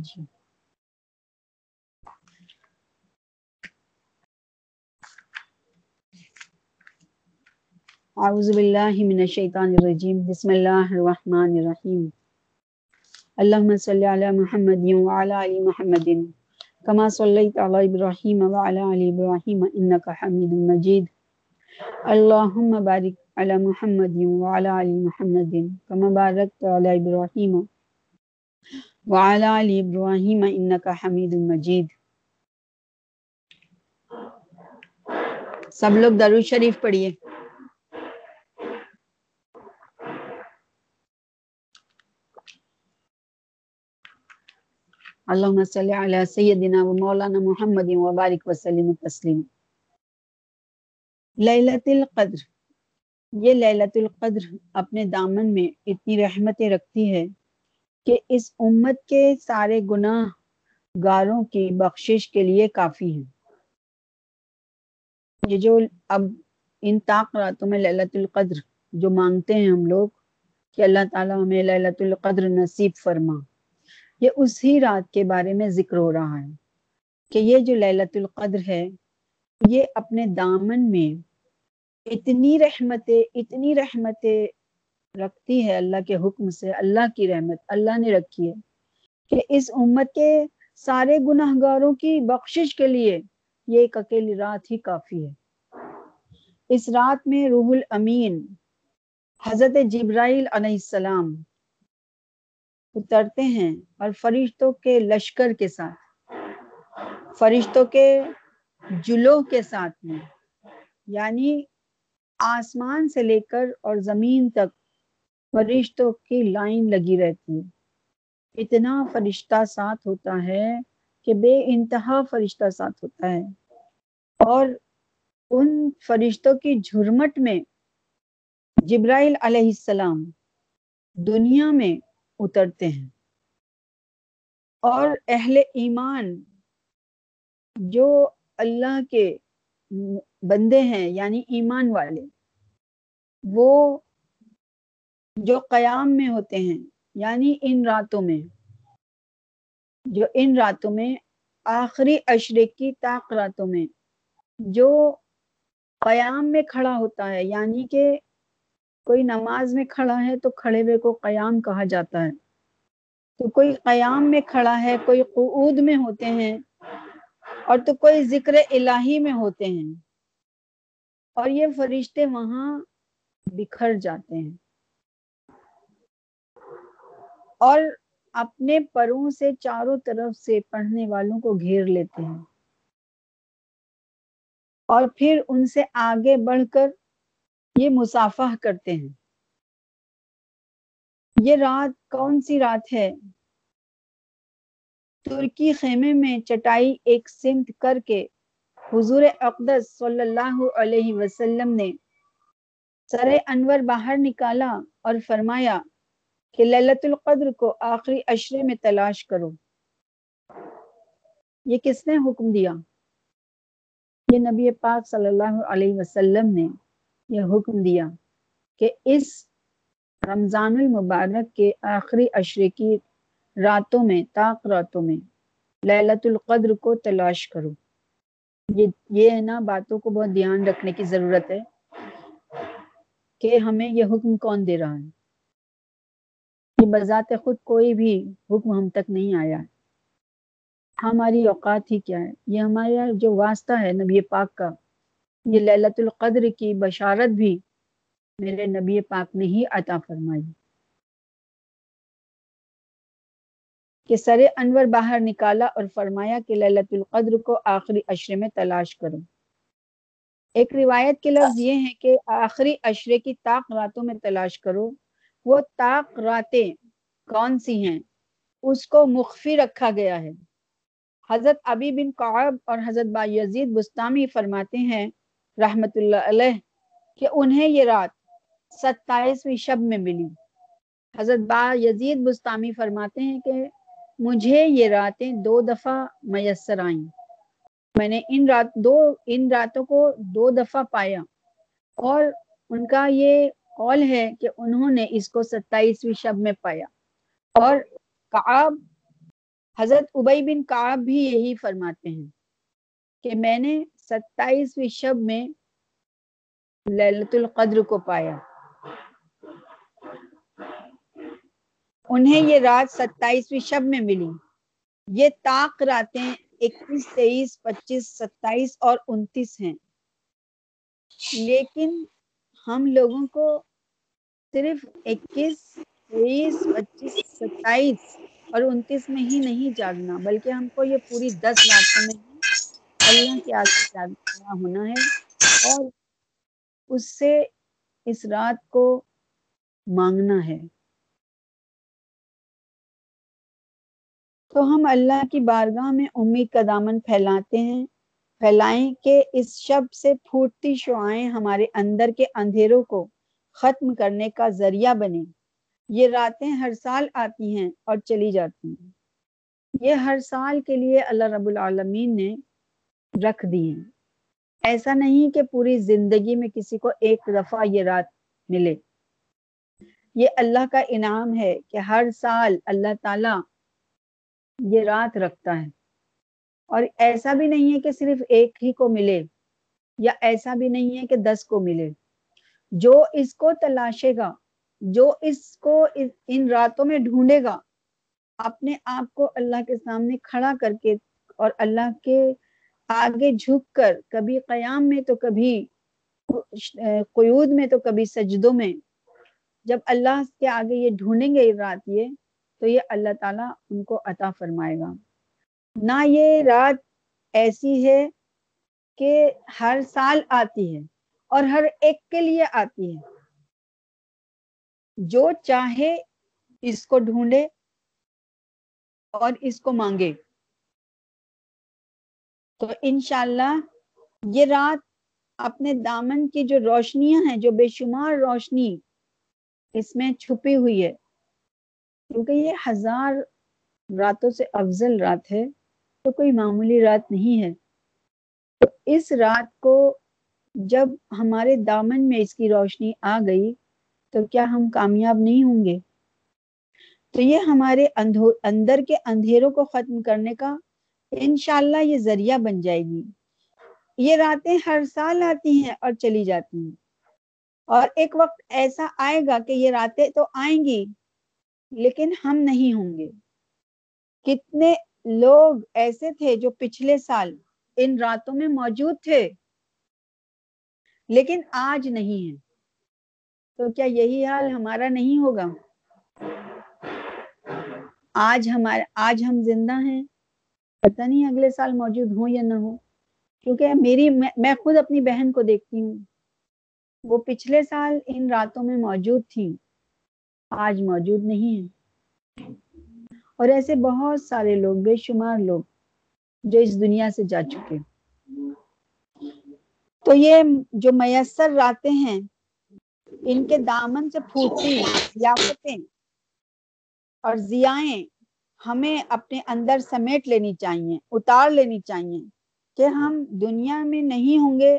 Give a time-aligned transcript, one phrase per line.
[0.00, 0.22] جی
[8.16, 12.08] اعوذ باللہ من الشیطان الرجیم بسم اللہ الرحمن الرحیم
[13.38, 16.08] اللہم صلی علی محمد وعلی علی محمد
[16.84, 21.04] کما صلیت علی ابراہیم وعلی علی ابراہیم انکا حمید مجید
[22.06, 25.54] اللہم بارک علی محمد وعلی علی محمد
[25.88, 27.60] کما بارکت علی ابراہیم
[29.06, 31.86] وعلی علی ابراہیم انکا حمید مجید
[35.72, 37.10] سب لوگ درود شریف پڑھیے۔
[45.26, 49.42] اللہم صلی علی سیدنا و مولانا محمد و بارک وسلم تسلیم
[51.38, 52.42] لیلت القدر۔
[53.32, 57.24] یہ لیلت القدر اپنے دامن میں اتنی رحمتیں رکھتی ہے
[58.06, 60.28] کہ اس امت کے سارے گناہ
[61.04, 63.22] گاروں کی بخشش کے لیے کافی ہے
[65.48, 66.20] یہ جو اب
[66.82, 68.54] ان طاق راتوں میں للت القدر
[68.92, 70.08] جو مانگتے ہیں ہم لوگ
[70.76, 73.34] کہ اللہ تعالیٰ ہمیں للت القدر نصیب فرما۔
[74.20, 76.46] یہ اسی رات کے بارے میں ذکر ہو رہا ہے
[77.32, 78.88] کہ یہ جو للت القدر ہے،
[79.68, 81.22] یہ اپنے دامن میں
[82.06, 84.46] اتنی رحمتیں اتنی رحمتیں
[85.20, 88.54] رکھتی ہے اللہ کے حکم سے، اللہ کی رحمت، اللہ نے رکھی ہے
[89.30, 93.20] کہ اس امت کے سارے گناہ گاروں کی بخشش کے لیے
[93.68, 95.32] یہ ایک اکیلی رات ہی کافی ہے۔
[96.68, 98.46] اس رات میں روح الامین،
[99.42, 101.34] حضرت جبرائیل علیہ السلام
[102.94, 106.32] اترتے ہیں اور فرشتوں کے لشکر کے ساتھ،
[107.38, 108.22] فرشتوں کے
[109.04, 110.18] جلو کے ساتھ میں
[111.06, 111.62] یعنی
[112.38, 114.79] آسمان سے لے کر اور زمین تک
[115.52, 117.80] فرشتوں کی لائن لگی رہتی ہے۔
[118.62, 120.78] اتنا فرشتہ ساتھ ہوتا ہے
[121.22, 123.42] کہ بے انتہا فرشتہ ساتھ ہوتا ہے۔
[124.38, 124.66] اور
[125.50, 127.60] ان فرشتوں کی جھرمٹ میں
[128.82, 130.30] جبرائیل علیہ السلام
[131.14, 132.00] دنیا میں
[132.38, 133.08] اترتے ہیں۔
[134.82, 136.42] اور اہل ایمان
[137.76, 139.36] جو اللہ کے
[140.42, 142.22] بندے ہیں یعنی ایمان والے،
[143.42, 143.98] وہ
[145.36, 146.78] جو قیام میں ہوتے ہیں
[147.14, 148.38] یعنی ان راتوں میں۔
[150.04, 151.16] جو ان راتوں میں،
[151.64, 153.86] آخری اشرے کی طاق راتوں میں۔
[154.58, 155.14] جو
[156.00, 158.18] قیام میں کھڑا ہوتا ہے یعنی کہ
[159.04, 162.30] کوئی نماز میں کھڑا ہے تو کھڑے ہوئے کو قیام کہا جاتا ہے۔
[163.38, 166.58] تو کوئی قیام میں کھڑا ہے، کوئی قعود میں ہوتے ہیں،
[167.64, 169.94] اور تو کوئی ذکر الہی میں ہوتے ہیں۔
[171.34, 172.80] اور یہ فرشتے وہاں
[173.52, 174.69] بکھر جاتے ہیں۔
[177.60, 177.80] اور
[178.34, 182.38] اپنے پروں سے چاروں طرف سے پڑھنے والوں کو گھیر لیتے ہیں۔
[184.88, 186.90] اور پھر ان سے آگے بڑھ کر
[187.76, 189.08] یہ مسافہ کرتے ہیں۔
[191.36, 193.10] یہ رات کون سی رات ہے؟
[195.26, 198.26] ترکی خیمے میں چٹائی ایک سمت کر کے
[198.82, 201.90] حضور اقدس صلی اللہ علیہ وسلم نے
[203.10, 204.72] سر انور باہر نکالا
[205.02, 205.78] اور فرمایا
[206.52, 209.50] کہ للت القدر کو آخری اشرے میں تلاش کرو۔
[211.64, 212.72] یہ کس نے حکم دیا؟
[214.32, 216.68] یہ نبی پاک صلی اللہ علیہ وسلم نے
[217.28, 218.06] یہ حکم دیا
[218.78, 219.46] کہ اس
[220.26, 222.96] رمضان المبارک کے آخری اشرے کی
[223.64, 225.16] راتوں میں، طاق راتوں میں
[225.86, 227.70] للت القدر کو تلاش کرو۔
[228.76, 231.58] یہ یہ نا، باتوں کو بہت دھیان رکھنے کی ضرورت ہے
[233.40, 235.19] کہ ہمیں یہ حکم کون دے رہا ہے۔
[236.80, 239.80] یہ بذات خود کوئی بھی حکم ہم تک نہیں آیا۔ ہے
[241.02, 244.70] ہماری اوقات ہی کیا ہے؟ یہ ہمارا جو واسطہ ہے نبی پاک کا،
[245.44, 247.58] یہ للت القدر کی بشارت بھی
[248.38, 250.42] میرے نبی پاک نے ہی عطا فرمائی۔
[254.08, 258.96] کہ سر انور باہر نکالا اور فرمایا کہ للت القدر کو آخری اشرے میں تلاش
[258.96, 259.16] کرو۔
[260.54, 264.90] ایک روایت کے لفظ یہ ہے کہ آخری اشرے کی طاق راتوں میں تلاش کرو۔
[265.44, 266.72] وہ طاق راتیں
[267.28, 268.00] کون سی ہیں؟
[268.62, 270.30] اس کو مخفی رکھا گیا ہے۔
[271.30, 275.10] حضرت ابی بن قعب اور حضرت با یزید بستامی فرماتے ہیں
[275.58, 276.58] رحمت اللہ علیہ
[277.16, 278.10] کہ انہیں یہ رات
[278.74, 280.28] ستائیسویں شب میں ملی۔
[281.18, 283.52] حضرت با یزید بستامی فرماتے ہیں کہ
[284.18, 287.08] مجھے یہ راتیں دو دفعہ میسر آئیں۔
[287.98, 291.20] میں نے ان رات دو، ان راتوں کو دو دفعہ پایا
[291.94, 292.24] اور
[292.70, 293.50] ان کا یہ
[293.80, 296.84] قول ہے کہ انہوں نے اس کو ستائیسویں شب میں پایا۔
[297.54, 297.76] اور
[298.30, 298.72] کعب،
[299.78, 302.26] حضرت ابئی بن کعب بھی یہی فرماتے ہیں
[303.22, 305.48] کہ میں نے ستائیسویں شب میں
[306.90, 308.38] للت القدر کو پایا۔
[312.08, 314.28] انہیں یہ رات ستائیسویں شب میں ملی۔
[315.06, 319.74] یہ طاق راتیں اکیس، تیئیس، پچیس، ستائیس اور انتیس ہیں۔
[321.32, 322.04] لیکن
[322.66, 323.62] ہم لوگوں کو
[324.54, 325.58] صرف اکیس
[326.08, 328.18] تیئیس، پچیس، ستائیس
[328.52, 332.14] اور انتیس میں ہی نہیں جاگنا، بلکہ ہم کو یہ پوری دس راتوں میں
[333.00, 335.00] اللہ کے آگے جاگنا ہونا ہے
[335.64, 335.88] اور
[336.90, 337.42] اس سے
[338.06, 338.84] اس رات کو
[339.86, 340.58] مانگنا ہے۔
[344.52, 347.86] تو ہم اللہ کی بارگاہ میں امید کا دامن پھیلاتے ہیں،
[348.40, 353.06] پھیلائیں کہ اس شب سے پھوٹتی شعائیں ہمارے اندر کے اندھیروں کو
[353.60, 355.24] ختم کرنے کا ذریعہ بنے۔
[355.88, 358.90] یہ راتیں ہر سال آتی ہیں اور چلی جاتی ہیں۔
[359.80, 362.36] یہ ہر سال کے لیے اللہ رب العالمین نے
[363.28, 363.84] رکھ دی ہیں۔
[364.62, 368.04] ایسا نہیں کہ پوری زندگی میں کسی کو ایک دفعہ یہ رات
[368.48, 368.74] ملے۔
[370.14, 373.40] یہ اللہ کا انعام ہے کہ ہر سال اللہ تعالی
[374.70, 375.66] یہ رات رکھتا ہے۔
[376.66, 379.22] اور ایسا بھی نہیں ہے کہ صرف ایک ہی کو ملے
[379.98, 381.90] یا ایسا بھی نہیں ہے کہ دس کو ملے۔
[382.70, 384.32] جو اس کو تلاشے گا،
[384.80, 385.86] جو اس کو
[386.28, 387.58] ان راتوں میں ڈھونڈے گا،
[388.38, 390.94] اپنے آپ کو اللہ کے سامنے کھڑا کر کے
[391.36, 392.32] اور اللہ کے
[392.88, 395.66] آگے جھک کر، کبھی قیام میں تو کبھی
[397.14, 398.72] قیود میں تو کبھی سجدوں میں۔
[399.64, 402.08] جب اللہ کے آگے یہ ڈھونڈیں گے رات یہ،
[402.60, 404.92] تو یہ اللہ تعالیٰ ان کو عطا فرمائے گا۔
[405.82, 406.74] نہ یہ رات
[407.32, 408.08] ایسی ہے
[408.98, 409.30] کہ
[409.60, 410.80] ہر سال آتی ہے۔
[411.30, 413.10] اور ہر ایک کے لیے آتی ہے۔
[414.96, 415.96] جو چاہے
[416.62, 417.48] اس کو ڈھونڈے
[419.10, 420.12] اور اس کو مانگے۔
[422.58, 423.60] تو انشاءاللہ
[424.34, 424.78] یہ رات
[425.38, 428.76] اپنے دامن کی جو روشنیاں ہیں، جو بے شمار روشنی
[429.74, 430.92] اس میں چھپی ہوئی ہے،
[432.08, 433.14] کیونکہ یہ ہزار
[434.00, 435.50] راتوں سے افضل رات ہے،
[436.04, 437.54] تو کوئی معمولی رات نہیں ہے۔
[438.60, 439.98] تو اس رات کو
[440.54, 443.54] جب ہمارے دامن میں اس کی روشنی آ گئی
[444.12, 445.78] تو کیا ہم کامیاب نہیں ہوں گے؟
[447.12, 447.86] تو یہ ہمارے
[448.42, 450.56] اندر کے اندھیروں کو ختم کرنے کا
[451.12, 453.02] انشاءاللہ یہ ذریعہ بن جائے گی۔
[453.98, 456.72] یہ راتیں ہر سال آتی ہیں اور چلی جاتی ہیں۔
[457.66, 460.84] اور ایک وقت ایسا آئے گا کہ یہ راتیں تو آئیں گی،
[461.70, 463.10] لیکن ہم نہیں ہوں گے۔
[464.22, 464.74] کتنے
[465.04, 467.36] لوگ ایسے تھے جو پچھلے سال
[467.76, 469.30] ان راتوں میں موجود تھے۔
[471.10, 472.36] لیکن آج نہیں ہے۔
[473.58, 475.46] تو کیا یہی حال ہمارا نہیں ہوگا؟
[478.14, 480.02] آج ہمارے آج ہم زندہ ہیں۔
[480.82, 482.76] پتہ نہیں اگلے سال موجود ہوں یا نہ ہو
[483.40, 485.98] کیونکہ میری میں خود اپنی بہن کو دیکھتی ہوں۔
[487.04, 489.56] وہ پچھلے سال ان راتوں میں موجود تھی
[490.50, 491.66] آج موجود نہیں ہے
[493.36, 495.62] اور ایسے بہت سارے لوگ، بے شمار لوگ
[496.44, 497.89] جو اس دنیا سے جا چکے۔
[500.06, 500.42] تو یہ
[500.72, 502.20] جو میسر راتیں ہیں،
[503.22, 504.78] ان کے دامن سے پھوٹتی
[505.14, 505.76] ضیافتیں
[507.24, 508.04] اور ضیائیں
[508.60, 512.20] ہمیں اپنے اندر سمیٹ لینی چاہیے اتار لینی چاہیے
[512.78, 514.76] کہ ہم دنیا میں نہیں ہوں گے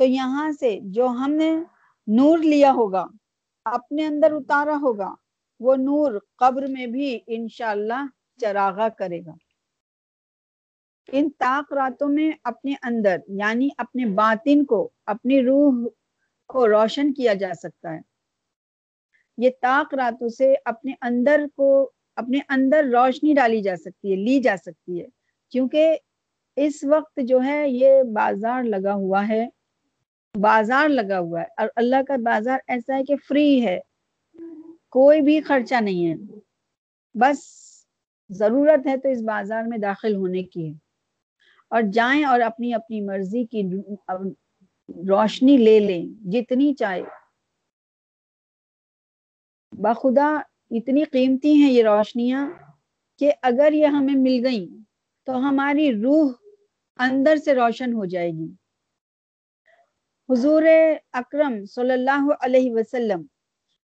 [0.00, 1.50] تو یہاں سے جو ہم نے
[2.08, 3.04] نور لیا ہوگا،
[3.66, 5.14] اپنے اندر اتارا ہوگا،
[5.60, 8.04] وہ نور قبر میں بھی انشاءاللہ
[8.40, 9.34] چراغا کرے گا۔
[11.12, 15.88] ان طاق راتوں میں اپنے اندر یعنی اپنے باطن کو، اپنی روح
[16.48, 18.00] کو روشن کیا جا سکتا ہے۔
[19.38, 24.40] یہ طاق راتوں سے اپنے اندر کو، اپنے اندر روشنی ڈالی جا سکتی ہے، لی
[24.40, 25.06] جا سکتی ہے۔
[25.50, 25.96] کیونکہ
[26.56, 29.48] اس وقت جو ہے، یہ بازار لگا ہوا ہے۔
[30.40, 33.80] بازار لگا ہوا ہے۔ اور اللہ کا بازار ایسا ہے کہ فری ہے۔
[34.88, 36.14] کوئی بھی خرچہ نہیں ہے۔
[37.14, 37.38] بس
[38.28, 40.81] ضرورت ہے تو اس بازار میں داخل ہونے کی۔ ہے
[41.72, 43.62] اور جائیں اور اپنی اپنی مرضی کی
[45.08, 47.02] روشنی لے لیں، جتنی چاہے۔
[49.72, 50.28] بخدا
[50.70, 52.48] اتنی قیمتی ہیں یہ روشنیاں
[53.18, 54.66] کہ اگر یہ ہمیں مل گئیں
[55.26, 56.32] تو ہماری روح
[56.98, 58.52] اندر سے روشن ہو جائے گی۔
[60.28, 60.62] حضور
[61.12, 63.26] اکرم صلی اللہ علیہ وسلم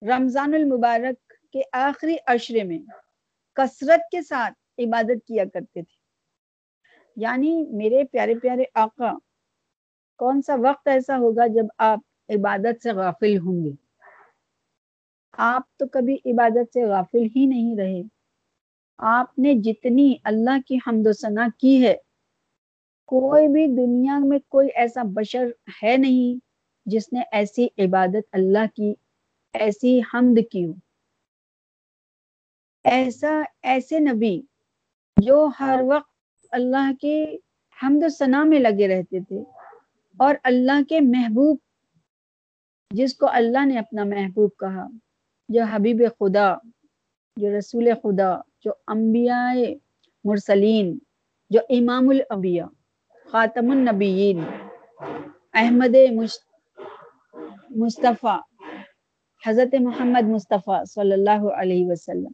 [0.02, 2.80] رمضان المبارک کے آخری عشرے میں
[3.56, 6.03] کثرت کے ساتھ عبادت کیا کرتے تھے۔
[7.16, 9.12] یعنی میرے پیارے پیارے آقا،
[10.20, 13.72] کون سا وقت ایسا ہوگا جب آپ عبادت سے غافل ہوں گے؟
[15.32, 18.02] آپ تو کبھی عبادت سے غافل ہی نہیں رہے۔
[18.98, 21.96] آپ نے جتنی اللہ کی حمد و ثنا کی ہے،
[23.06, 25.48] کوئی بھی دنیا میں کوئی ایسا بشر
[25.84, 26.40] ہے نہیں
[26.86, 28.94] جس نے ایسی عبادت اللہ کی،
[29.54, 30.74] ایسی حمد کی ہو
[32.86, 34.42] ایسا، ایسے نبی
[35.18, 36.13] جو ہر وقت
[36.54, 37.38] اللہ کے
[37.84, 39.40] حمد و ثنا میں لگے رہتے تھے
[40.20, 41.58] اور اللہ کے محبوب،
[42.92, 44.88] جس کو اللہ نے اپنا محبوب کہا،
[45.50, 46.54] جو حبیب خدا،
[47.38, 49.54] جو رسول خدا، جو انبیاء
[50.24, 50.98] مرسلین،
[51.50, 52.68] جو امام الانبیاء،
[53.32, 54.44] خاتم النبیین،
[55.54, 55.96] احمد
[57.70, 58.40] مصطفیٰ،
[59.48, 62.32] حضرت محمد مصطفیٰ صلی اللہ علیہ وسلم۔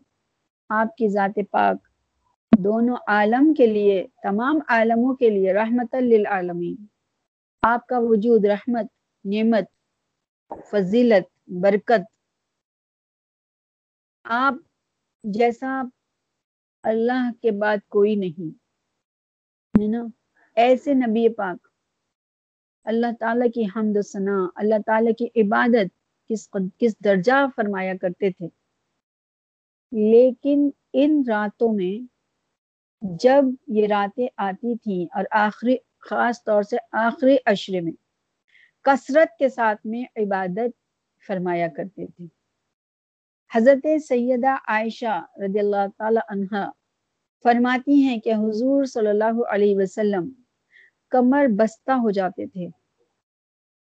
[0.70, 1.89] آپ کی ذات پاک
[2.58, 6.86] دونوں عالم کے لیے، تمام عالموں کے لیے رحمت للعالمین۔
[7.62, 8.86] آپ کا وجود رحمت،
[9.26, 9.64] نعمت،
[10.72, 12.02] فضیلت، برکت۔
[14.24, 14.54] آپ
[15.24, 15.82] جیسا
[16.84, 18.50] اللہ کے بعد کوئی نہیں،
[19.82, 20.06] ہے نا؟
[20.56, 21.68] ایسے نبی پاک،
[22.84, 28.32] اللہ تعالیٰ کی حمد و ثنا، اللہ تعالیٰ کی عبادت کس کس درجہ فرمایا کرتے
[28.32, 28.48] تھے۔
[29.92, 32.19] لیکن ان راتوں میں
[33.02, 37.92] جب یہ راتیں آتی تھیں اور آخری، خاص طور سے آخری عشرے میں،
[38.82, 40.72] کثرت کے ساتھ میں عبادت
[41.28, 42.26] فرمایا کرتے تھے۔
[43.52, 46.70] حضرت سیدہ عائشہ رضی اللہ تعالی عنہ
[47.44, 50.30] فرماتی ہیں کہ حضور صلی اللہ علیہ وسلم
[51.10, 52.68] کمر بستہ ہو جاتے تھے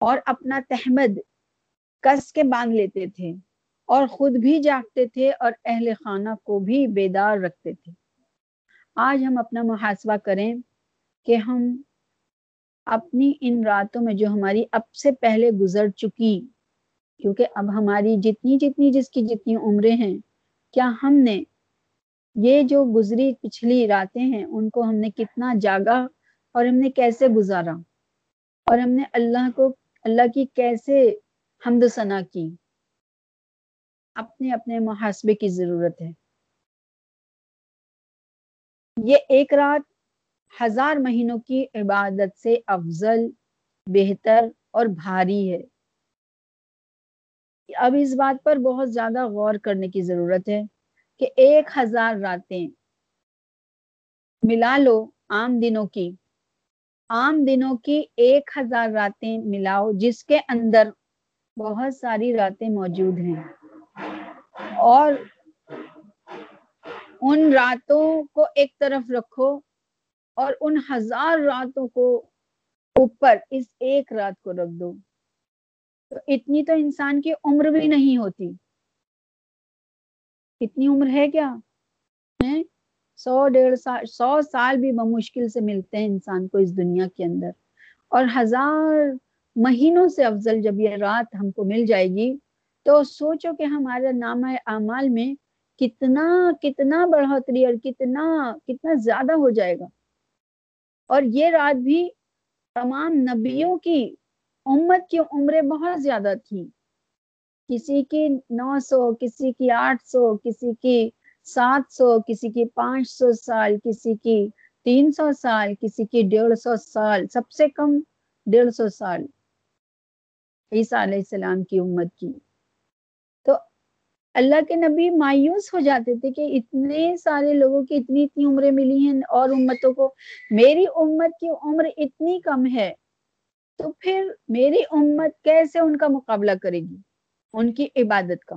[0.00, 1.18] اور اپنا تحمد
[2.00, 3.32] کس کے باندھ لیتے تھے
[3.88, 8.05] اور خود بھی جاگتے تھے اور اہل خانہ کو بھی بیدار رکھتے تھے۔
[8.96, 10.54] آج ہم اپنا محاسبہ کریں
[11.26, 11.82] کہ ہم
[12.86, 16.46] اپنی ان راتوں میں جو ہماری اب سے پہلے گزر چکی،
[17.18, 20.18] کیونکہ اب ہماری جتنی جتنی جس کی جتنی عمریں ہیں،
[20.72, 21.42] کیا ہم نے
[22.34, 26.06] یہ جو گزری پچھلی راتیں ہیں، ان کو ہم نے کتنا جاگا
[26.52, 27.72] اور ہم نے کیسے گزارا؟
[28.64, 29.74] اور ہم نے اللہ کو،
[30.04, 31.14] اللہ کی کیسے
[31.66, 32.56] حمد ثنا کی؟
[34.14, 36.25] اپنے اپنے محاسبے کی ضرورت ہے۔
[38.96, 39.80] یہ ایک رات
[40.62, 43.26] ہزار مہینوں کی عبادت سے افضل،
[43.86, 45.60] بہتر اور بھاری ہے۔
[47.68, 50.62] اب اس بات پر بہت زیادہ غور کرنے کی ضرورت ہے
[51.20, 52.66] کہ ایک ہزار راتیں
[54.42, 56.10] ملا لو عام دنوں کی۔
[57.10, 60.88] عام دنوں کی ایک ہزار راتیں ملاؤ جس کے اندر
[61.56, 63.42] بہت ساری راتیں موجود ہیں۔
[64.76, 65.12] اور
[67.28, 69.60] ان راتوں کو ایک طرف رکھو
[70.34, 72.26] اور ان ہزار راتوں کو
[72.94, 74.92] اوپر اس ایک رات کو رکھ دو۔
[76.10, 78.50] تو اتنی تو انسان کی عمر بھی نہیں ہوتی۔
[80.60, 81.56] اتنی عمر ہے کیا؟
[83.16, 87.24] سو ڈیڑھ سال سو سال بھی بمشکل سے ملتے ہیں انسان کو اس دنیا کے
[87.24, 87.50] اندر۔
[88.08, 89.12] اور ہزار
[89.56, 92.36] مہینوں سے افضل جب یہ رات ہم کو مل جائے گی
[92.84, 95.45] تو سوچو کہ ہمارا نام اعمال میں
[95.78, 99.86] کتنا کتنا بڑھوتری اور کتنا کتنا زیادہ ہو جائے گا۔
[101.06, 102.08] اور یہ رات بھی
[102.74, 104.14] تمام نبیوں کی
[104.64, 106.68] امت کی عمریں بہت زیادہ تھی
[107.68, 111.10] کسی کی نو سو، کسی کی آٹھ سو، کسی کی
[111.44, 114.48] سات سو، کسی کی پانچ سو سال، کسی کی
[114.84, 118.00] تین سو سال، کسی کی ڈیڑھ سو سال، سب سے کم
[118.46, 119.22] ڈیڑھ سو سال
[120.72, 122.32] عیسیٰ علیہ السلام کی امت کی۔
[124.36, 128.70] اللہ کے نبی مایوس ہو جاتے تھے کہ اتنے سارے لوگوں کی اتنی اتنی عمریں
[128.70, 130.14] ملی ہیں اور امتوں کو،
[130.50, 132.92] میری امت کی عمر اتنی کم ہے،
[133.78, 136.96] تو پھر میری امت کیسے ان کا مقابلہ کرے گی؟
[137.52, 138.56] ان کی عبادت کا۔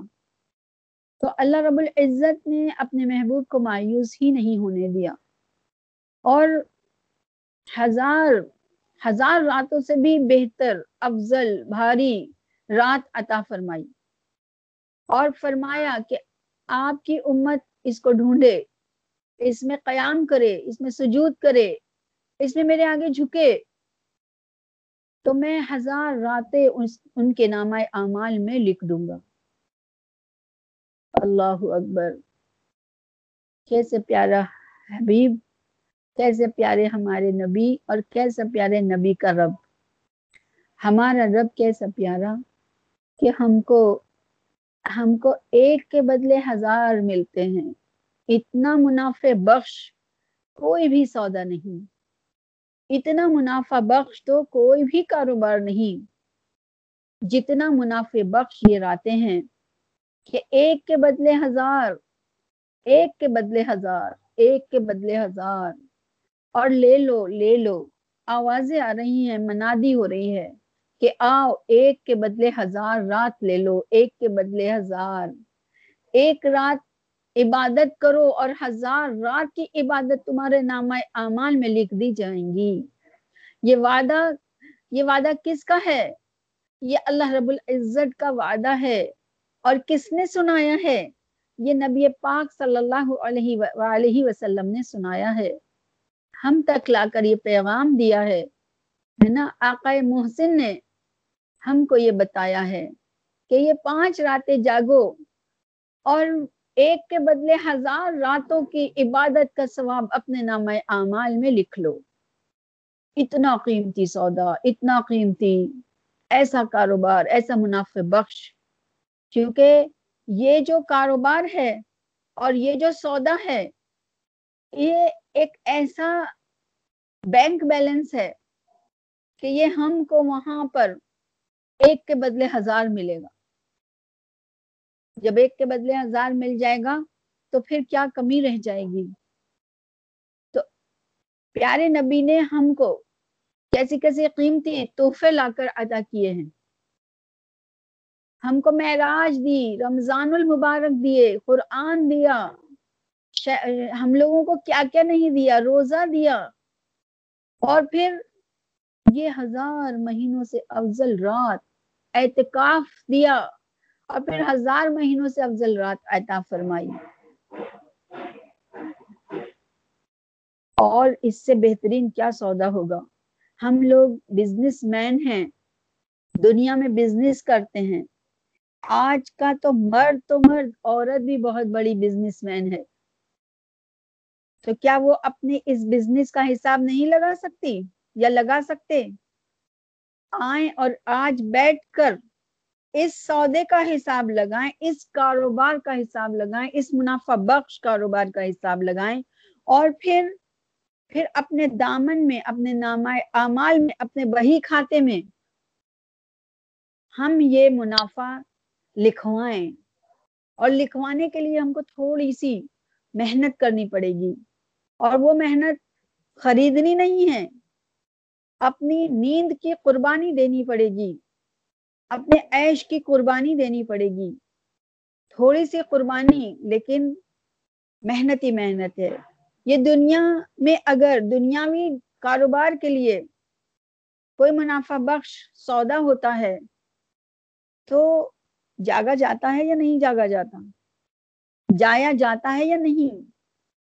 [1.21, 5.11] تو اللہ رب العزت نے اپنے محبوب کو مایوس ہی نہیں ہونے دیا۔
[6.21, 6.47] اور
[7.79, 8.33] ہزار
[9.09, 12.31] ہزار راتوں سے بھی بہتر، افضل، بھاری
[12.69, 13.85] رات عطا فرمائی۔
[15.09, 16.17] اور فرمایا کہ
[16.67, 18.63] آپ کی امت اس کو ڈھونڈے،
[19.37, 21.75] اس میں قیام کرے، اس میں سجود کرے،
[22.39, 23.59] اس میں میرے آگے جھکے۔
[25.23, 26.69] تو میں ہزار راتیں
[27.15, 29.17] ان کے نام اعمال میں لکھ دوں گا۔
[31.13, 32.11] اللہ اکبر۔
[33.65, 34.39] کیسے پیارا
[34.89, 35.35] حبیب،
[36.17, 39.51] کیسے پیارے ہمارے نبی اور کیسے پیارے نبی کا رب۔
[40.83, 42.35] ہمارا رب کیسا پیارا
[43.19, 44.03] کہ ہم کو
[44.85, 47.73] ہم کو ایک کے بدلے ہزار ملتے ہیں۔
[48.27, 49.93] اتنا منافع بخش
[50.53, 51.85] کوئی بھی سودا نہیں۔
[52.89, 56.05] اتنا منافع بخش تو کوئی بھی کاروبار نہیں۔
[57.21, 59.41] جتنا منافع بخش یہ راتے ہیں
[60.25, 61.91] کہ ایک کے بدلے ہزار،
[62.85, 65.71] ایک کے بدلے ہزار، ایک کے بدلے ہزار۔
[66.51, 67.85] اور لے لو لے لو۔
[68.27, 70.49] آوازیں آ رہی ہیں، منادی ہو رہی ہے۔
[71.01, 75.27] کہ آؤ، ایک کے بدلے ہزار رات لے لو، ایک کے بدلے ہزار۔
[76.13, 76.89] ایک رات
[77.35, 82.85] عبادت کرو اور ہزار رات کی عبادت تمہارے نام اعمال میں لکھ دی جائیں گی۔
[83.63, 84.31] یہ وعدہ
[84.91, 86.13] یہ وعدہ کس کا ہے؟
[86.81, 89.11] یہ اللہ رب العزت کا وعدہ ہے۔
[89.61, 91.09] اور کس نے سنایا ہے؟
[91.57, 95.57] یہ نبی پاک صلی اللہ علیہ وآلہ وسلم نے سنایا ہے۔
[96.43, 98.45] ہم تک لا کر یہ پیغام دیا ہے
[99.29, 100.79] نا؟ آقا محسن نے
[101.67, 102.89] ہم کو یہ بتایا ہے
[103.49, 105.15] کہ یہ پانچ راتیں جاگو
[106.03, 106.25] اور
[106.75, 111.99] ایک کے بدلے ہزار راتوں کی عبادت کا ثواب اپنے نام اعمال میں لکھ لو۔
[113.17, 115.67] اتنا قیمتی سودا، اتنا قیمتی
[116.29, 118.55] ایسا کاروبار، ایسا منافع بخش۔
[119.29, 119.85] کیونکہ
[120.27, 121.79] یہ جو کاروبار ہے
[122.33, 123.69] اور یہ جو سودا ہے،
[124.73, 126.23] یہ ایک ایسا
[127.27, 128.33] بینک بیلنس ہے
[129.41, 130.93] کہ یہ ہم کو وہاں پر
[131.79, 133.27] ایک کے بدلے ہزار ملے گا۔
[135.17, 136.97] جب ایک کے بدلے ہزار مل جائے گا
[137.53, 139.07] تو پھر کیا کمی رہ جائے گی؟
[140.53, 140.59] تو
[141.53, 143.03] پیارے نبی نے ہم کو
[143.71, 146.49] کیسی کیسی قیمتی تحفے لا کر ادا کیے ہیں۔
[148.43, 152.47] ہم کو معراج دی، رمضان المبارک دیے، قرآن دیا
[154.01, 156.37] ہم لوگوں کو کیا کیا نہیں دیا، روزہ دیا۔
[157.61, 158.17] اور پھر
[159.13, 161.59] یہ ہزار مہینوں سے افضل رات
[162.19, 163.35] اعتکاف دیا
[164.07, 166.87] اور پھر ہزار مہینوں سے افضل رات عطا فرمائی۔
[170.77, 172.99] اور اس سے بہترین کیا سودا ہوگا؟
[173.63, 175.47] ہم لوگ بزنس مین ہیں،
[176.43, 178.03] دنیا میں بزنس کرتے ہیں۔
[178.81, 182.83] آج کا تو مرد تو مرد، عورت بھی بہت بڑی بزنس مین ہے۔
[184.65, 187.81] تو کیا وہ اپنے اس بزنس کا حساب نہیں لگا سکتی
[188.15, 189.07] یا لگا سکتے؟
[190.33, 192.15] آئیں اور آج بیٹھ کر
[192.93, 198.43] اس سودے کا حساب لگائیں، اس کاروبار کا حساب لگائیں، اس منافع بخش کاروبار کا
[198.43, 199.21] حساب لگائیں
[199.67, 200.29] اور پھر
[201.11, 205.21] پھر اپنے دامن میں، اپنے نام اعمال میں، اپنے بہی کھاتے میں
[207.15, 208.37] ہم یہ منافع
[208.97, 209.71] لکھوائیں
[210.59, 212.59] اور لکھوانے کے لیے ہم کو تھوڑی سی
[213.13, 214.33] محنت کرنی پڑے گی
[214.99, 215.79] اور وہ محنت
[216.35, 217.45] خریدنی نہیں ہے۔
[218.59, 221.17] اپنی نیند کی قربانی دینی پڑے گی۔
[222.09, 224.35] اپنے عیش کی قربانی دینی پڑے گی۔
[225.29, 227.13] تھوڑی سی قربانی، لیکن
[228.01, 229.17] محنت ہی محنت ہے۔
[229.65, 230.21] یہ دنیا
[230.57, 233.21] میں اگر دنیاوی کاروبار کے لیے
[234.37, 236.59] کوئی منافع بخش سودا ہوتا ہے،
[237.85, 238.31] تو
[238.85, 240.57] جاگا جاتا ہے یا نہیں جاگا جاتا؟
[241.77, 243.21] جایا جاتا ہے یا نہیں؟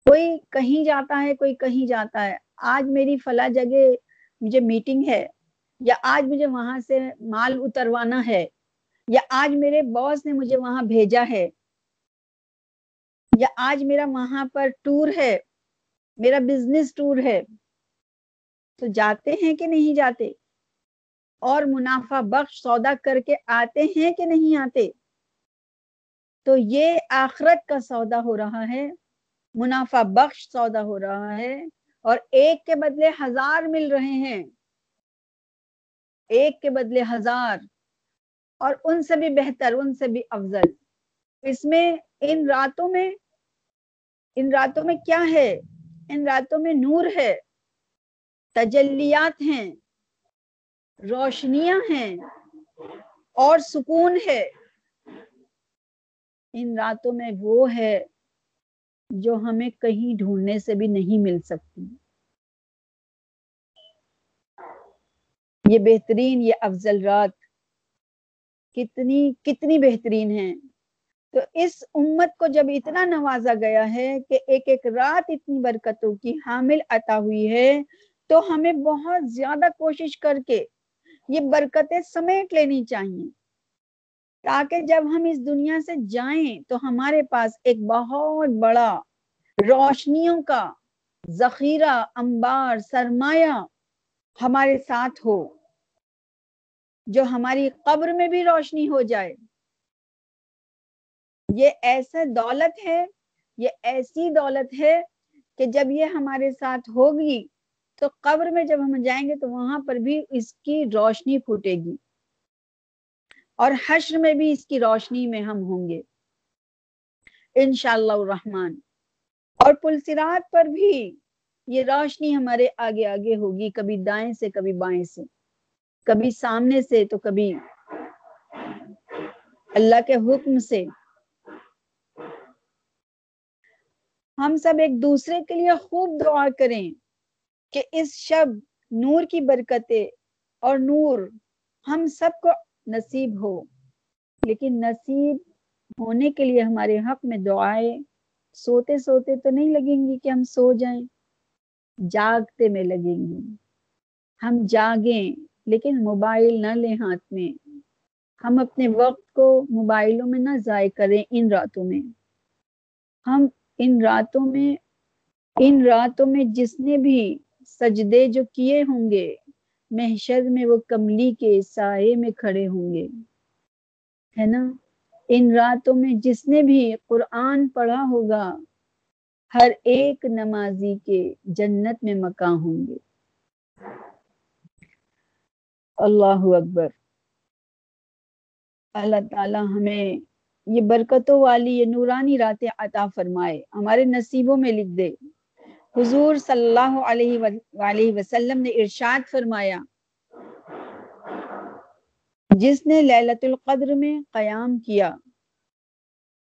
[0.06, 3.96] کوئی کہیں جاتا ہے، کوئی کہیں جاتا ہے۔ آج میری فلاں جگہ
[4.44, 5.28] مجھے میٹنگ ہے،
[5.80, 8.46] یا آج مجھے وہاں سے مال اتروانا ہے،
[9.08, 11.50] یا آج میرے باس نے مجھے وہاں بھیجا ہے،
[13.40, 15.38] یا آج میرا وہاں پر ٹور ہے،
[16.18, 17.42] میرا بزنس ٹور ہے۔
[18.80, 20.32] تو جاتے ہیں کہ نہیں جاتے؟
[21.42, 24.90] اور منافع بخش، سودا کر کے آتے ہیں کہ نہیں آتے؟
[26.46, 28.90] تو یہ آخرت کا سودا ہو رہا ہے،
[29.56, 31.64] منافع بخش سودا ہو رہا ہے۔
[32.04, 34.44] اور ایک کے بدلے ہزار مل رہے ہیں۔
[36.30, 37.58] ایک کے بدلے ہزار۔
[38.60, 40.74] اور ان سے بھی بہتر، ان سے بھی افضل۔
[41.42, 43.12] اس میں ان راتوں میں،
[44.36, 45.60] ان راتوں میں کیا ہے؟
[46.10, 47.40] ان راتوں میں نور ہے۔
[48.56, 49.72] تجلیات ہیں۔
[51.10, 52.16] روشنیاں ہیں۔
[53.32, 54.50] اور سکون ہے۔
[56.54, 58.06] ان راتوں میں وہ ہے۔
[59.10, 61.88] جو ہمیں کہیں ڈھونڈنے سے بھی نہیں مل سکتی۔
[65.70, 67.30] یہ بہترین، یہ افضل رات۔
[68.76, 70.54] کتنی کتنی بہترین ہے
[71.34, 76.16] تو اس امت کو جب اتنا نوازا گیا ہے کہ ایک ایک رات اتنی برکتوں
[76.16, 77.84] کی حامل عطا ہوئی ہے،
[78.28, 80.66] تو ہمیں بہت زیادہ کوشش کر کے
[81.30, 83.43] یہ برکتیں سمیٹ لینی چاہیے۔
[84.44, 89.00] تاکہ جب ہم اس دنیا سے جائیں تو ہمارے پاس ایک بہت بڑا
[89.58, 90.64] روشنیوں کا
[91.30, 93.54] ذخیرہ، انبار، سرمایہ
[94.42, 95.38] ہمارے ساتھ ہو،
[97.08, 99.34] جو ہماری قبر میں بھی روشنی ہو جائے۔
[101.50, 103.06] یہ ایسا دولت ہے،
[103.58, 105.02] یہ ایسی دولت ہے
[105.60, 107.44] کہ جب یہ ہمارے ساتھ ہوگی
[108.02, 111.74] تو قبر میں جب ہم جائیں گے تو وہاں پر بھی اس کی روشنی پھوٹے
[111.74, 111.96] گی۔
[113.56, 116.02] اور حشر میں بھی اس کی روشنی میں ہم ہوں گے۔
[117.56, 118.76] انشاءاللہ الرحمن۔
[119.58, 121.16] اور پلسرات پر بھی
[121.68, 125.22] یہ روشنی ہمارے آگے آگے ہوگی، کبھی دائیں سے، کبھی بائیں سے۔
[126.06, 127.54] کبھی سامنے سے تو کبھی
[129.76, 130.86] اللہ کے حکم سے۔
[134.38, 136.92] ہم سب ایک دوسرے کے لیے خوب دعا کریں
[137.74, 138.46] کہ اس شب
[138.92, 140.08] نور کی برکتیں
[140.60, 141.30] اور نور
[141.88, 142.50] ہم سب کو
[142.88, 143.62] نصیب ہو۔
[144.44, 145.38] لیکن نصیب
[146.00, 147.98] ہونے کے لیے ہمارے حق میں دعائیں
[148.54, 151.02] سوتے سوتے تو نہیں لگیں گی کہ ہم سو جائیں،
[152.12, 153.56] جاگتے میں لگیں گی۔
[154.42, 157.70] ہم جاگیں لیکن موبائل نہ لیں ہاتھ میں۔
[158.44, 162.02] ہم اپنے وقت کو موبائلوں میں نہ ضائع کریں ان راتوں میں۔
[163.28, 164.76] ہم ان راتوں میں،
[165.60, 169.36] ان راتوں میں جس نے بھی سجدے جو کیے ہوں گے
[169.94, 173.08] محشر میں وہ کملی کے سائے میں کھڑے ہوں گے۔
[174.40, 174.72] ہے نا؟
[175.30, 178.58] ان راتوں میں جس نے بھی قرآن پڑھا ہوگا،
[179.54, 182.98] ہر ایک نمازی کے جنت میں مکان ہوں گے۔
[185.98, 186.88] اللہ اکبر۔
[188.94, 190.20] اللہ تعالی ہمیں
[190.66, 195.33] یہ برکتوں والی یہ نورانی راتیں عطا فرمائے، ہمارے نصیبوں میں لکھ دے۔
[195.96, 199.78] حضور صلی اللہ علیہ وآلہ وسلم نے ارشاد فرمایا،
[202.50, 205.12] جس نے للت القدر میں قیام کیا،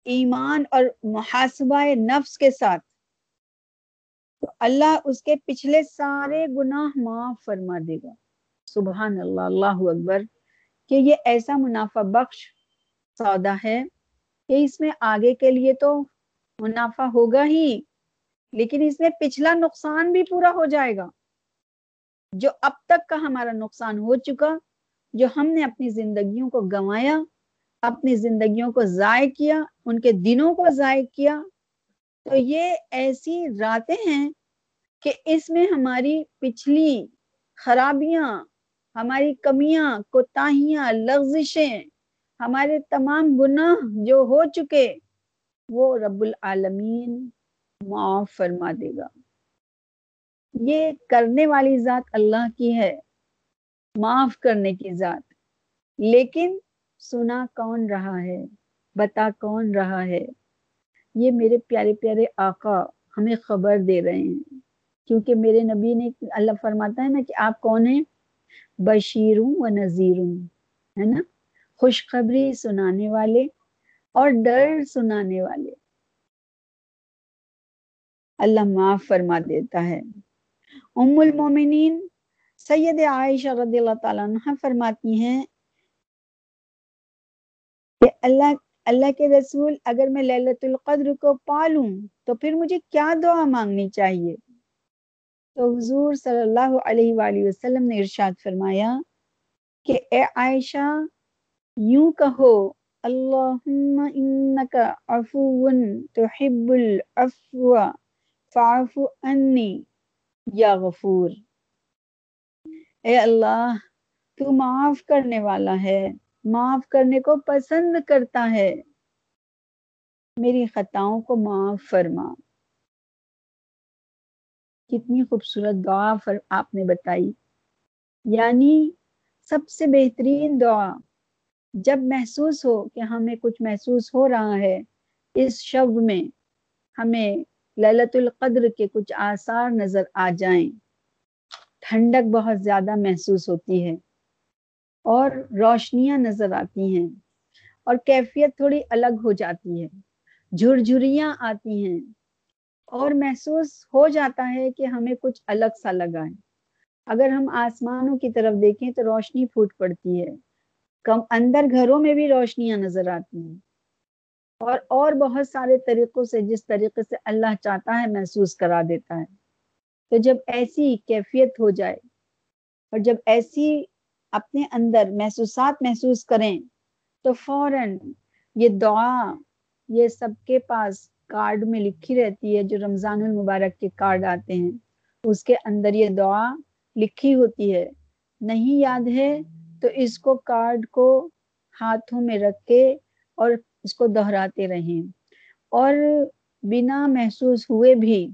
[0.06, 2.84] ایمان اور محاسبہ نفس کے ساتھ،
[4.42, 8.14] تو اللہ اس کے پچھلے سارے گناہ معاف فرما دے گا۔
[8.68, 10.22] سبحان اللہ اللہ اکبر،
[10.90, 12.46] کہ یہ ایسا منافع بخش
[13.18, 13.82] سودا ہے
[14.48, 15.98] کہ اس میں آگے کے لیے تو
[16.58, 17.80] منافع ہوگا ہی۔
[18.52, 21.08] لیکن اس میں پچھلا نقصان بھی پورا ہو جائے گا۔
[22.32, 24.58] جو اب تک کا ہمارا نقصان ہو چکا،
[25.14, 27.18] جو ہم نے اپنی زندگیوں کو گنوایا،
[27.82, 31.42] اپنی زندگیوں کو ضائع کیا، ان کے دنوں کو ضائع کیا،
[32.24, 34.30] تو یہ ایسی راتیں ہیں
[35.02, 37.06] کہ اس میں ہماری پچھلی
[37.56, 38.44] خرابیاں،
[38.94, 41.82] ہماری کمیاں، کوتاہیاں، لغزشیں،
[42.40, 43.74] ہمارے تمام گناہ
[44.06, 44.94] جو ہو چکے،
[45.68, 47.28] وہ رب العالمین
[47.88, 49.06] معاف فرما دے گا۔
[50.54, 52.98] یہ کرنے والی ذات اللہ کی ہے،
[53.98, 55.32] معاف کرنے کی ذات۔
[55.98, 56.58] لیکن
[56.98, 58.46] سنا کون رہا ہے،
[58.94, 60.26] بتا کون رہا ہے؟
[61.14, 62.82] یہ میرے پیارے پیارے آقا
[63.16, 64.54] ہمیں خبر دے رہے ہیں۔
[65.06, 68.02] کیونکہ میرے نبی نے اللہ فرماتا ہے نا کہ آپ کون ہیں؟
[68.78, 70.34] بشیروں و نذیروں،
[71.00, 71.22] ہے نا؟
[71.76, 73.46] خوشخبری سنانے والے
[74.12, 75.81] اور ڈر سنانے والے۔
[78.38, 80.00] اللہ معاف فرما دیتا ہے۔
[80.96, 82.00] ام المومنین،
[82.58, 85.44] سید عائشہ رضی اللہ تعالیٰ عنہ فرماتی ہیں
[88.00, 88.54] کہ اللہ
[88.86, 91.86] اللہ کے رسول، اگر میں للت القدر کو پالوں
[92.26, 94.34] تو پھر مجھے کیا دعا مانگنی چاہیے؟
[95.56, 98.98] تو حضور صلی اللہ علیہ وآلہ وسلم نے ارشاد فرمایا
[99.84, 100.88] کہ اے عائشہ،
[101.76, 102.68] یوں کہو،
[103.02, 105.68] اللہم انکا عفو
[106.12, 107.74] تحب العفو
[108.54, 109.82] فعف انی
[110.54, 111.30] یا غفور۔
[113.02, 113.74] اے اللہ،
[114.36, 116.08] تو معاف کرنے والا ہے،
[116.44, 118.74] معاف کرنے کو پسند کرتا ہے۔
[120.36, 122.34] میری خطاؤں کو معاف فرما۔
[124.88, 126.14] کتنی خوبصورت دعا
[126.50, 127.32] آپ نے بتائی۔
[128.24, 128.90] یعنی
[129.42, 130.94] سب سے بہترین دعا،
[131.74, 134.80] جب محسوس ہو کہ ہمیں کچھ محسوس ہو رہا ہے،
[135.34, 136.30] اس شب میں
[136.98, 140.70] ہمیں للت القدر کے کچھ آثار نظر آ جائیں۔
[141.80, 143.92] ٹھنڈک بہت زیادہ محسوس ہوتی ہے
[145.04, 145.30] اور
[145.60, 147.08] روشنیاں نظر آتی ہیں
[147.86, 149.88] اور کیفیت تھوڑی الگ ہو جاتی ہے۔
[150.52, 152.00] جھرجھریاں آتی ہیں
[152.86, 156.34] اور محسوس ہو جاتا ہے کہ ہمیں کچھ الگ سا لگا ہے۔
[157.06, 160.34] اگر ہم آسمانوں کی طرف دیکھیں تو روشنی پھوٹ پڑتی ہے۔
[161.04, 163.71] کم اندر گھروں میں بھی روشنیاں نظر آتی ہیں۔
[164.62, 169.18] اور اور بہت سارے طریقوں سے جس طریقے سے اللہ چاہتا ہے محسوس کرا دیتا
[169.20, 169.24] ہے۔
[170.12, 171.96] تو جب ایسی کیفیت ہو جائے
[172.92, 173.82] اور جب ایسی
[174.32, 176.58] اپنے اندر محسوسات محسوس کریں
[177.24, 177.98] تو فوراً
[178.56, 179.34] یہ دعا،
[179.88, 184.52] یہ سب کے پاس کارڈ میں لکھی رہتی ہے جو رمضان المبارک کے کارڈ آتے
[184.52, 184.70] ہیں۔
[185.24, 186.54] اس کے اندر یہ دعا
[186.96, 187.88] لکھی ہوتی ہے،
[188.40, 189.38] نہیں یاد ہے
[189.82, 191.28] تو اس کو کارڈ کو
[191.80, 192.96] ہاتھوں میں رکھ کے
[193.38, 193.50] اور
[193.84, 195.12] اس کو دہراتے رہیں
[195.70, 195.94] اور
[196.62, 198.30] بنا محسوس ہوئے بھی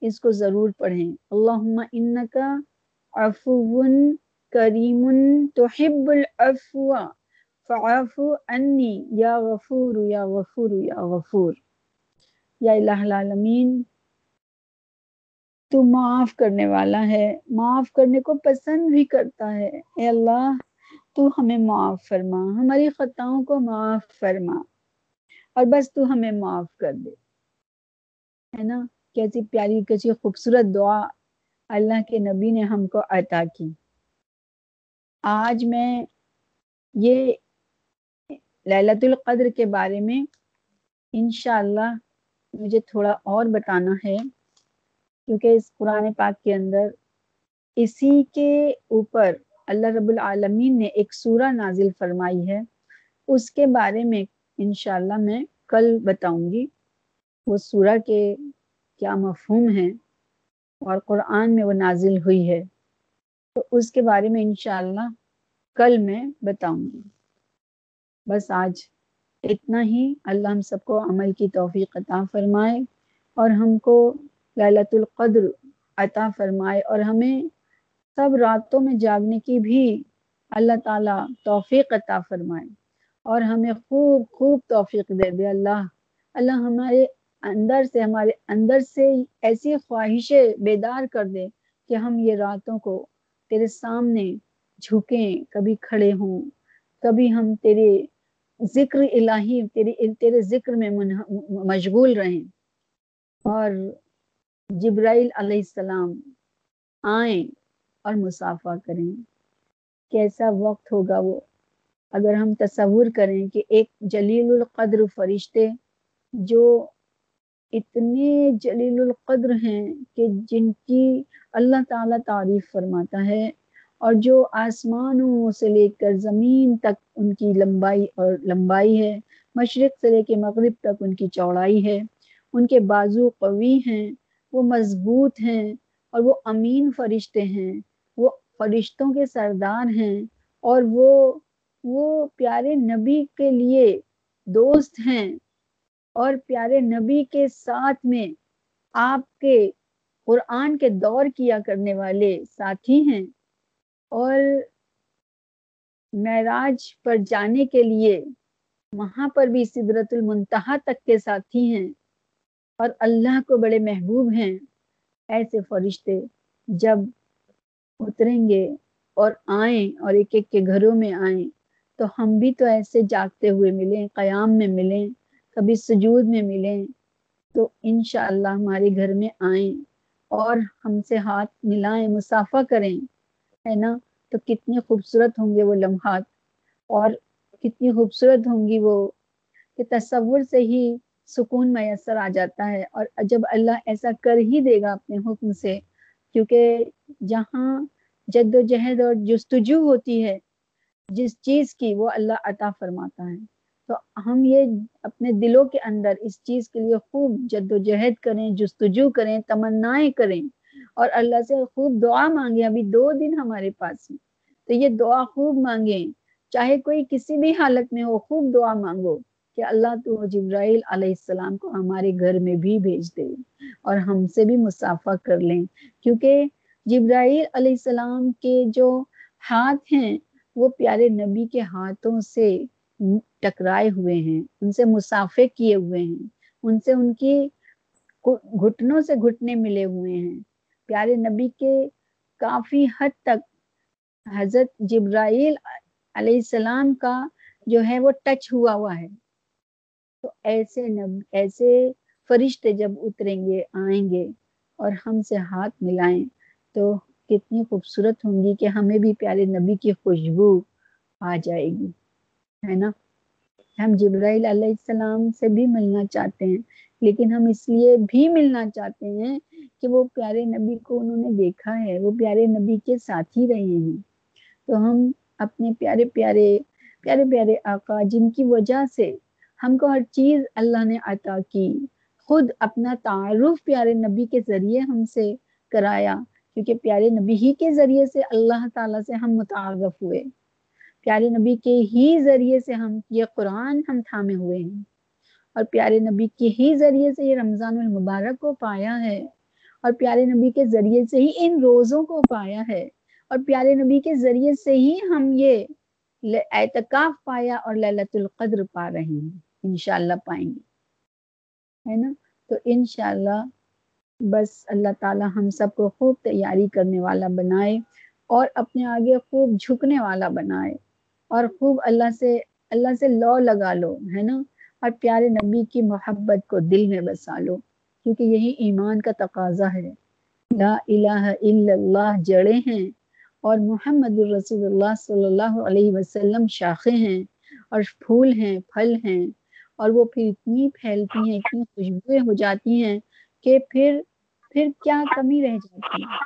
[0.00, 2.56] اس کو ضرور پڑھیں۔ اللہم انکا
[3.12, 3.82] عفو
[4.50, 5.06] کریم
[5.54, 6.94] تحب العفو
[7.68, 11.52] فعفو انی یا غفور یا غفور یا غفور۔
[12.60, 13.82] یا الہ العالمین،
[15.70, 20.52] تو معاف کرنے والا ہے، معاف کرنے کو پسند بھی کرتا ہے۔ اے اللہ،
[21.14, 24.62] تو ہمیں معاف فرما، ہماری خطاؤں کو معاف فرما۔
[25.60, 27.10] اور بس تو ہمیں معاف کر دے۔
[28.58, 31.08] ہے نا؟ کیسی پیاری، کیسی خوبصورت دعا
[31.68, 33.72] اللہ کے نبی نے ہم کو عطا کی۔
[35.22, 36.04] آج میں
[36.94, 37.32] یہ
[38.66, 40.22] للت القدر کے بارے میں
[41.12, 41.94] انشاءاللہ
[42.52, 44.16] مجھے تھوڑا اور بتانا ہے،
[45.26, 46.88] کیونکہ اس قرآن پاک کے اندر
[47.76, 49.32] اسی کے اوپر
[49.66, 52.60] اللہ رب العالمین نے ایک سورہ نازل فرمائی ہے۔
[53.28, 56.66] اس کے بارے میں انشاءاللہ میں کل بتاؤں گی
[57.46, 58.36] وہ سورہ کے
[58.98, 59.90] کیا مفہوم ہیں
[60.80, 62.62] اور قرآن میں وہ نازل ہوئی ہے۔
[63.54, 65.08] تو اس کے بارے میں انشاءاللہ
[65.74, 67.02] کل میں بتاؤں گی۔
[68.26, 68.72] بس آج
[69.42, 72.80] اتنا ہی۔ اللہ ہم سب کو عمل کی توفیق عطا فرمائے
[73.34, 74.14] اور ہم کو
[74.56, 77.42] للت القدر عطا فرمائے اور ہمیں
[78.16, 80.02] سب راتوں میں جاگنے کی بھی
[80.50, 82.79] اللہ تعالیٰ توفیق عطا فرمائے۔
[83.30, 85.82] اور ہمیں خوب خوب توفیق دے دے اللہ۔
[86.34, 87.06] اللہ ہمارے
[87.42, 91.46] اندر سے، ہمارے اندر سے ایسی خواہشیں بیدار کر دے
[91.88, 93.06] کہ ہم یہ راتوں کو
[93.50, 94.34] تیرے سامنے
[94.82, 96.50] جھکیں، کبھی کھڑے ہوں،
[97.02, 98.04] کبھی ہم تیرے
[98.74, 100.90] ذکر الہی، تیرے تیرے ذکر میں
[101.50, 102.48] مشغول رہیں۔
[103.44, 103.70] اور
[104.68, 106.20] جبرائیل علیہ السلام
[107.02, 107.44] آئیں
[108.04, 109.22] اور مسافہ کریں۔
[110.10, 111.40] کیسا وقت ہوگا وہ؟
[112.12, 115.68] اگر ہم تصور کریں کہ ایک جلیل القدر فرشتے
[116.34, 116.86] جو
[117.72, 123.50] اتنے جلیل القدر ہیں کہ جن کی اللہ تعالیٰ تعریف فرماتا ہے
[123.98, 129.18] اور جو آسمانوں سے لے کر زمین تک ان کی لمبائی اور لمبائی ہے،
[129.56, 131.98] مشرق سے لے کے مغرب تک ان کی چوڑائی ہے،
[132.54, 134.10] ان کے بازو قوی ہیں،
[134.52, 135.72] وہ مضبوط ہیں
[136.12, 137.72] اور وہ امین فرشتے ہیں،
[138.18, 140.20] وہ فرشتوں کے سردار ہیں
[140.64, 141.32] اور وہ
[141.84, 144.00] وہ پیارے نبی کے لیے
[144.46, 145.34] دوست ہیں
[146.12, 148.26] اور پیارے نبی کے ساتھ میں
[148.92, 149.70] آپ کے
[150.26, 153.24] قرآن کے دور کیا کرنے والے ساتھی ہیں
[154.08, 154.34] اور
[156.12, 158.24] معراج پر جانے کے لیے
[158.92, 161.88] وہاں پر بھی سدرت المنتہا تک کے ساتھی ہیں
[162.78, 164.58] اور اللہ کو بڑے محبوب ہیں۔
[165.28, 166.20] ایسے فرشتے
[166.68, 166.98] جب
[168.00, 168.74] اتریں گے
[169.14, 171.59] اور آئیں اور ایک ایک کے گھروں میں آئیں
[172.00, 175.08] تو ہم بھی تو ایسے جاگتے ہوئے ملیں، قیام میں ملیں،
[175.56, 176.86] کبھی سجود میں ملیں۔
[177.54, 179.80] تو انشاءاللہ ہمارے گھر میں آئیں
[180.28, 183.00] اور ہم سے ہاتھ ملائیں، مسافہ کریں،
[183.68, 183.98] ہے نا؟
[184.30, 186.22] تو کتنی خوبصورت ہوں گے وہ لمحات۔
[186.86, 187.10] اور
[187.62, 189.10] کتنی خوبصورت ہوں گی وہ
[189.76, 194.60] کہ تصور سے ہی سکون میسر آ جاتا ہے۔ اور جب اللہ ایسا کر ہی
[194.60, 195.80] دے گا اپنے حکم سے،
[196.32, 196.84] کیونکہ
[197.26, 197.86] جہاں
[198.28, 200.38] جد و جہد اور جستجو ہوتی ہے
[201.10, 203.36] جس چیز کی وہ اللہ عطا فرماتا ہے۔
[203.88, 203.94] تو
[204.26, 204.64] ہم یہ
[205.02, 209.38] اپنے دلوں کے اندر اس چیز کے لیے خوب جد و جہد کریں، جستجو کریں،
[209.46, 210.42] تمنائیں کریں۔
[210.96, 214.06] اور اللہ سے خوب دعا مانگیں۔ ابھی دو دن ہمارے پاس
[214.66, 216.06] تو یہ دعا خوب مانگیں۔
[216.50, 219.18] چاہے کوئی کسی بھی حالت میں ہو، خوب دعا مانگو
[219.56, 223.34] کہ اللہ تو جبرائیل علیہ السلام کو ہمارے گھر میں بھی بھیج دے
[223.82, 225.62] اور ہم سے بھی مسافہ کر لیں۔
[226.02, 226.44] کیونکہ
[226.86, 229.02] جبرائیل علیہ السلام کے جو
[229.50, 230.18] ہاتھ ہیں
[230.56, 232.46] وہ پیارے نبی کے ہاتھوں سے
[233.42, 236.28] ٹکرائے ہوئے ہیں، ان سے مسافے کیے ہوئے ہیں،
[236.62, 237.34] ان سے ان کی
[238.62, 240.38] گھٹنوں سے گھٹنے ملے ہوئے ہیں۔
[240.88, 241.74] پیارے نبی کے
[242.40, 243.40] کافی حد تک
[244.26, 245.54] حضرت جبرائیل
[246.14, 247.16] علیہ السلام کا
[247.66, 249.06] جو ہے وہ ٹچ ہوا ہوا ہے۔
[250.24, 251.70] تو ایسے نب، ایسے
[252.30, 254.26] فرشتے جب اتریں گے، آئیں گے
[254.78, 256.24] اور ہم سے ہاتھ ملائیں
[256.74, 256.94] تو
[257.30, 260.48] کتنی خوبصورت ہوں گی کہ ہمیں بھی پیارے نبی کی خوشبو
[261.20, 261.90] آ جائے گی،
[262.62, 262.90] ہے نا؟
[263.78, 266.58] ہم جبرائیل علیہ السلام سے بھی ملنا چاہتے ہیں،
[267.02, 269.38] لیکن ہم اس لیے بھی ملنا چاہتے ہیں
[269.82, 273.46] کہ وہ پیارے نبی کو انہوں نے دیکھا ہے، وہ پیارے نبی کے ساتھ ہی
[273.48, 273.96] رہے ہیں۔
[274.68, 276.58] تو ہم اپنے پیارے پیارے
[277.04, 279.14] پیارے پیارے آقا، جن کی وجہ سے
[279.60, 281.68] ہم کو ہر چیز اللہ نے عطا کی،
[282.28, 285.34] خود اپنا تعارف پیارے نبی کے ذریعے ہم سے
[285.72, 286.14] کرایا۔
[286.54, 290.22] کیونکہ پیارے نبی ہی کے ذریعے سے اللہ تعالیٰ سے ہم متعارف ہوئے۔
[291.00, 294.82] پیارے نبی کے ہی ذریعے سے ہم، یہ قرآن ہم تھامے ہوئے ہیں۔
[295.54, 299.26] اور پیارے نبی کے ہی ذریعے سے یہ رمضان المبارک کو پایا ہے۔
[299.82, 302.88] اور پیارے نبی کے ذریعے سے ہی ان روزوں کو پایا ہے۔
[303.28, 305.64] اور پیارے نبی کے ذریعے سے ہی ہم یہ
[306.52, 310.70] اعتکاف پایا اور للت القدر پا رہے ہیں۔ انشاءاللہ پائیں گے۔
[311.90, 312.12] ہے نا؟
[312.48, 313.44] تو انشاءاللہ
[314.20, 317.78] بس اللہ تعالی ہم سب کو خوب تیاری کرنے والا بنائے
[318.26, 320.74] اور اپنے آگے خوب جھکنے والا بنائے
[321.28, 322.38] اور خوب اللہ سے
[322.70, 324.42] اللہ سے لو لگا لو، ہے نا؟
[324.80, 327.56] اور پیارے نبی کی محبت کو دل میں بسا لو،
[328.04, 329.90] کیونکہ یہی ایمان کا تقاضا ہے۔
[330.50, 332.90] لا الہ الا اللہ جڑے ہیں
[333.40, 337.22] اور محمد الرسول اللہ صلی اللہ علیہ وسلم شاخیں ہیں
[337.70, 339.26] اور پھول ہیں، پھل ہیں
[339.76, 342.98] اور وہ پھر اتنی پھیلتی ہیں، اتنی خوشبوئیں ہو جاتی ہیں
[343.42, 344.00] کہ پھر
[344.50, 346.18] پھر کیا کمی رہ جاتی ہے؟